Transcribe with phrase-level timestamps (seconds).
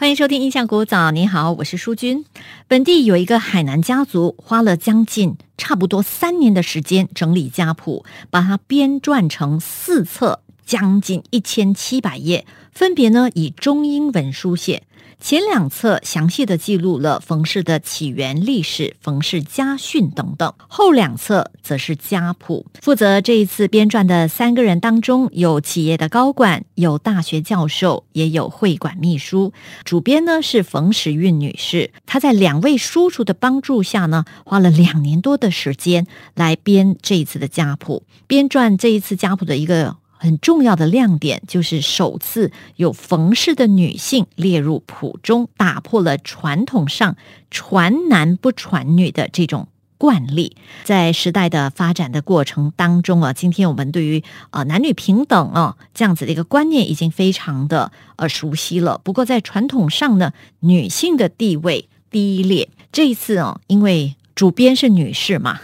[0.00, 2.24] 欢迎收听《印象古早》，你好，我是淑君。
[2.66, 14.84] 本地有一个海南家族，花了将近差不多三年的时间整理家谱，把它编撰成四册，将近一千七百页，分别呢以中英文书写。
[15.22, 22.64] 前两册详细的记录了冯氏的起源历史、冯氏家训等等，后两册则是家谱。
[22.80, 29.52] 负责这一次编撰的三个人当中，有企业的高管，有大学教授，也有会馆秘书。
[29.84, 38.04] 主编呢是冯时韵女士，她在两位叔叔的帮助下呢，花了两年多的时间来编这一次的家谱。
[38.26, 39.98] 编撰这一次家谱的一个。
[40.20, 47.16] 很重要的亮点就是首次有冯氏的女性列入谱中，打破了传统上
[47.50, 50.54] 传男不传女的这种惯例。
[50.84, 59.00] 在时代的发展的过程当中啊，今天我们对于呃男女平等啊这样子的一个观念已经非常的呃熟悉了。
[59.02, 62.68] 不过在传统上呢，女性的地位低劣。
[62.92, 65.60] 这一次哦，因为主编是女士嘛。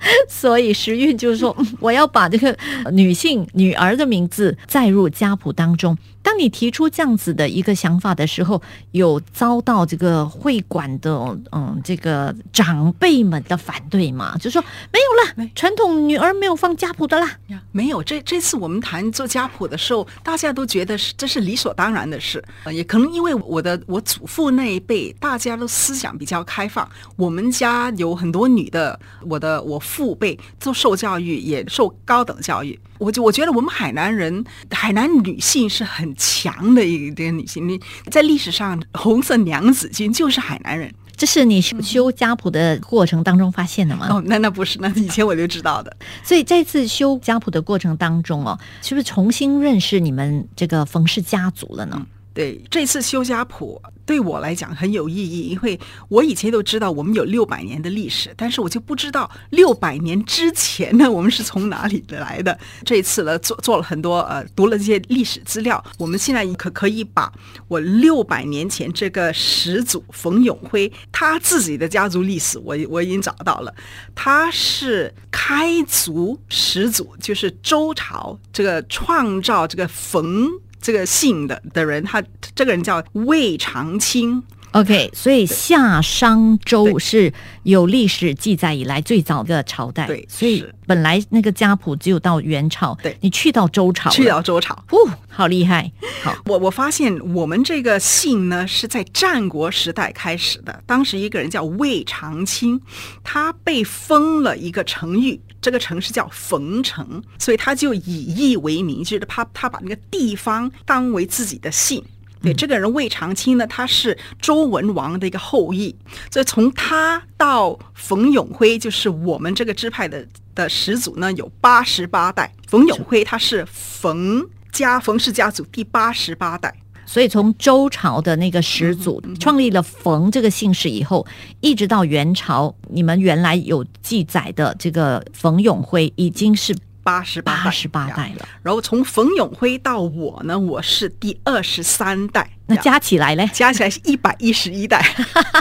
[0.28, 2.56] 所以时运就是说，我要把这个
[2.92, 5.96] 女性女儿的名字载入家谱当中。
[6.30, 11.10] 当你提出这样子的一个想法的时候，有遭到这个会馆的
[11.50, 14.36] 嗯这个长辈们的反对吗？
[14.38, 17.36] 就说没有了，传统女儿没有放家谱的啦。
[17.72, 22.40] 没有，这这次我们谈做家谱的时候，大家都觉得是这是理所当然的事。
[22.72, 26.88] 也可能因为我的我祖父那一辈，大家都思想比较开放。
[27.16, 32.78] 我们家有很多女的，我的我父辈都受教育，也受高等教育。
[33.00, 37.66] 我就我觉得我们海南人，海南女性是很强的一个女性。
[37.66, 40.92] 你在历史上，红色娘子军就是海南人。
[41.16, 44.06] 这是你修家谱的过程当中发现的吗？
[44.10, 45.94] 哦，那那不是，那以前我就知道的。
[46.22, 52.06] 所以这次修家谱的过程当中哦，是不是重新认识你们这个冯氏家族了呢？
[52.32, 55.78] 对，这次修家谱对我来讲很有意义，因为
[56.08, 62.56] 我以前都知道我们有六百年的历史，但是我就不知道六百年之前呢，我们是从哪里来的。
[62.84, 67.32] 这次呢，做做了很多呃，读了这些历史资料，我们现在可可以把
[67.66, 73.74] 我六百年前这个始祖冯永辉他自己的家族历史，我我已经找到了，
[74.14, 80.48] 他是开族始祖，就是周朝这个创造这个冯。
[80.80, 82.22] 这个姓的的人，他
[82.54, 84.42] 这个人叫魏长青。
[84.72, 87.32] OK，所以夏商周是
[87.64, 90.06] 有历史记载以来最早的朝代。
[90.06, 92.96] 对，所以本来那个家谱只有到元朝。
[93.02, 95.90] 对，你去到周朝，去到周朝，哦，好厉害！
[96.22, 100.80] 好，我我发现我们这个姓呢是在战国时代开始的。
[100.86, 102.80] 当时一个人叫魏长青，
[103.24, 105.40] 他被封了一个城域。
[105.60, 112.02] 这个城市叫冯城，所以他就以邑为名，就是他他把那个地方当为自己的姓。
[112.42, 115.94] 对，这个人魏长卿呢，他是周文王的一个后裔，
[116.30, 122.50] 所以从他到冯永辉，就是我们这个支派的的始祖呢，有八十八代。
[122.66, 126.74] 冯永辉他是冯家冯氏家族第八十八代。
[127.10, 131.26] 所以从周朝的那个始祖创立了冯这个姓氏以后，
[131.60, 136.72] 一直到元朝，你们原来有记载的这个冯永辉已经是
[137.02, 138.48] 八十八十八代了。
[138.62, 142.48] 然后从冯永辉到我呢，我是第二十三代。
[142.66, 143.44] 那加起来呢？
[143.52, 145.04] 加起来是一百一十一代。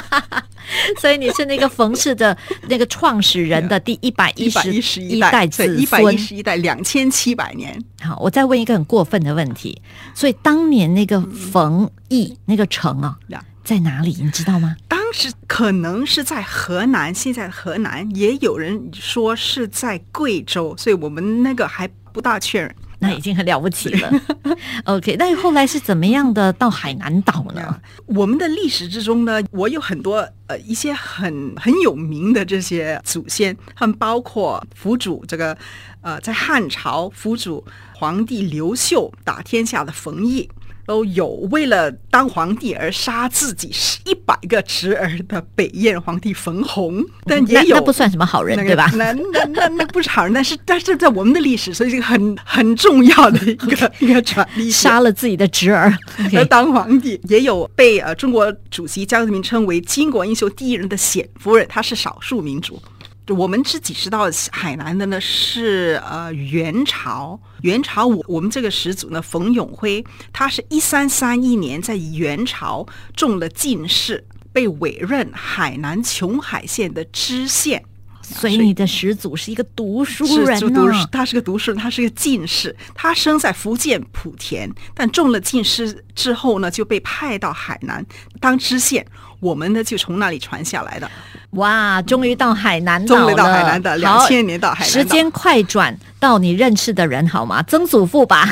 [1.00, 2.36] 所以你是那个冯氏的
[2.68, 7.80] 那个创始人的第一百一十一代子孙，一百一十一代两千七百年。
[8.02, 9.82] 好，我再问一个很过分的问题：
[10.14, 13.18] 所以当年那个冯邑那个城啊，
[13.64, 14.16] 在哪里？
[14.22, 14.76] 你知道吗？
[14.88, 22.76] 当时可能是在河南，现在河南也有人说是在贵州，所以我们那个还不大确认。
[23.00, 24.12] 那已经很了不起了。
[24.86, 27.82] OK，那后来是怎么样的到海南岛呢？
[28.06, 35.58] 我们的历史之中呢，我有很多呃一些很很有名的这些祖先，他们包括辅主这个
[36.02, 37.66] 呃在汉朝辅主
[37.96, 40.50] 皇帝刘秀打天下的冯异。
[40.90, 43.70] 都有为了当皇帝而杀自己
[44.06, 48.90] 一百个侄儿的北燕皇帝冯弘，但也有那不算什么好人对吧？
[48.96, 55.96] 那那那那不是好人，但是但是在我们的历史，所以这个很很重要的一个 一个传杀了自己的侄儿
[56.34, 62.82] 而当皇帝，也有被呃中国主席江泽民称为巾帼英雄第一人的冼夫人，她是少数民族。
[63.34, 72.86] 我们自己知道海南的呢是呃元朝，元朝我我们这个始祖呢冯永辉，他是一三三一年在元朝
[73.16, 77.84] 中了进士，被委任海南琼海县的知县。
[78.34, 81.08] 所以你的始祖是一个读书是人呢。
[81.12, 88.06] 他是个读书人，他是个进士，他生在福建莆田，但中了进士之后呢，就被派到海南
[88.40, 89.06] 当知县。
[89.40, 91.10] 我们呢就从那里传下来的，
[91.52, 97.64] 哇，终于到海南岛了，终于到海南的两好千年到海南岛时间快转到你认识的人好吗？
[97.64, 98.46] 曾祖父吧，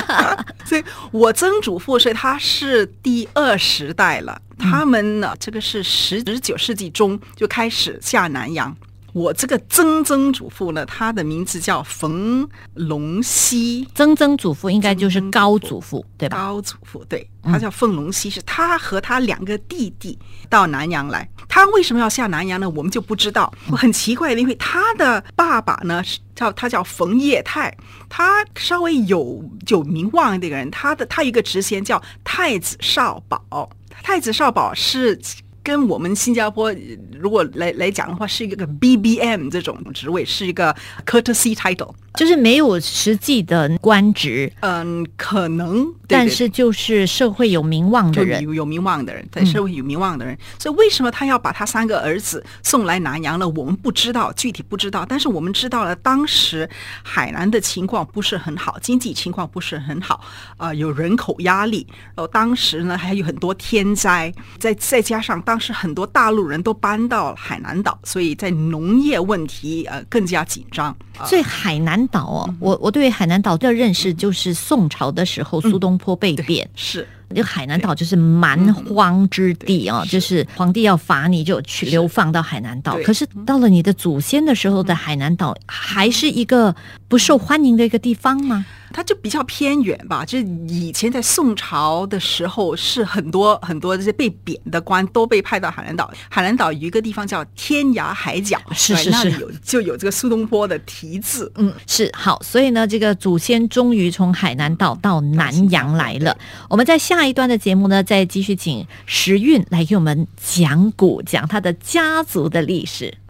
[0.64, 8.74] 所以我曾祖父是他是第二时代了，嗯他们呢这个是十十九世纪中就开始下南洋。
[9.12, 16.38] 我这个曾曾祖父呢，他的名字叫冯龙溪，曾曾祖父应该就是高祖父，对吧？
[16.38, 20.18] 高祖父，对，他叫凤龙溪，是他和他两个弟弟
[20.48, 21.28] 到南阳来。
[21.46, 22.68] 他为什么要下南阳呢？
[22.70, 27.76] 我们就不知道，很奇怪的，因为他的爸爸呢是叫他叫冯业泰，
[28.08, 33.68] 他稍微有有名望的一个人，他的他有一个职衔叫太子少保，
[34.02, 35.20] 太子少保是。
[35.62, 36.76] 跟我们新加坡呃
[37.18, 40.74] 如果来来讲的话，是一个 BBM 这种职位，是一个
[41.06, 41.94] courtesy title。
[42.14, 48.42] 就是没有实际的官职，嗯，可能，对但是就是社会有名望的就人。
[48.42, 53.48] 有有名望的人，在社会有名望的人，所以为什么他要把他三个儿子送来南洋呢？
[53.48, 56.68] 我们不知道，具体不知道，但是我们知道了，当时
[57.02, 60.22] 海南的情况不是很好，经济情况不是很好，
[60.58, 70.88] 啊、有人口压力，然后当时呢还有很多天灾，再再加上当时很多大陆人都搬到海南岛，所以在农业问题呃更加紧张。
[71.18, 72.54] 啊所以海南岛嗯。
[72.54, 77.06] 哦，我我对海南岛的认识就是宋朝的时候苏东坡被对贬，是。
[77.34, 80.46] 这海南岛就是蛮荒之地啊，对就是。
[80.54, 82.98] 皇帝要罚你就去流放到海南岛。
[83.04, 86.76] 可是到了你的祖先的时候的海南岛，还是一个
[87.08, 88.66] 不受欢迎的一个地方吗？
[88.92, 96.12] 它就比较偏远吧，就是以前在宋朝的时候，是很多很多这些被贬的官都被派到海南岛。
[96.28, 101.50] 海南岛有一个地方叫天涯海角，是是是那里有就有这个苏东坡的题字。
[101.56, 106.36] 嗯，是好，所以呢，这个祖先终于从海南岛到南洋来了。
[106.68, 113.21] 我们在下一段的节目呢，再继续请时运来给我们讲古，讲他的家族的历史。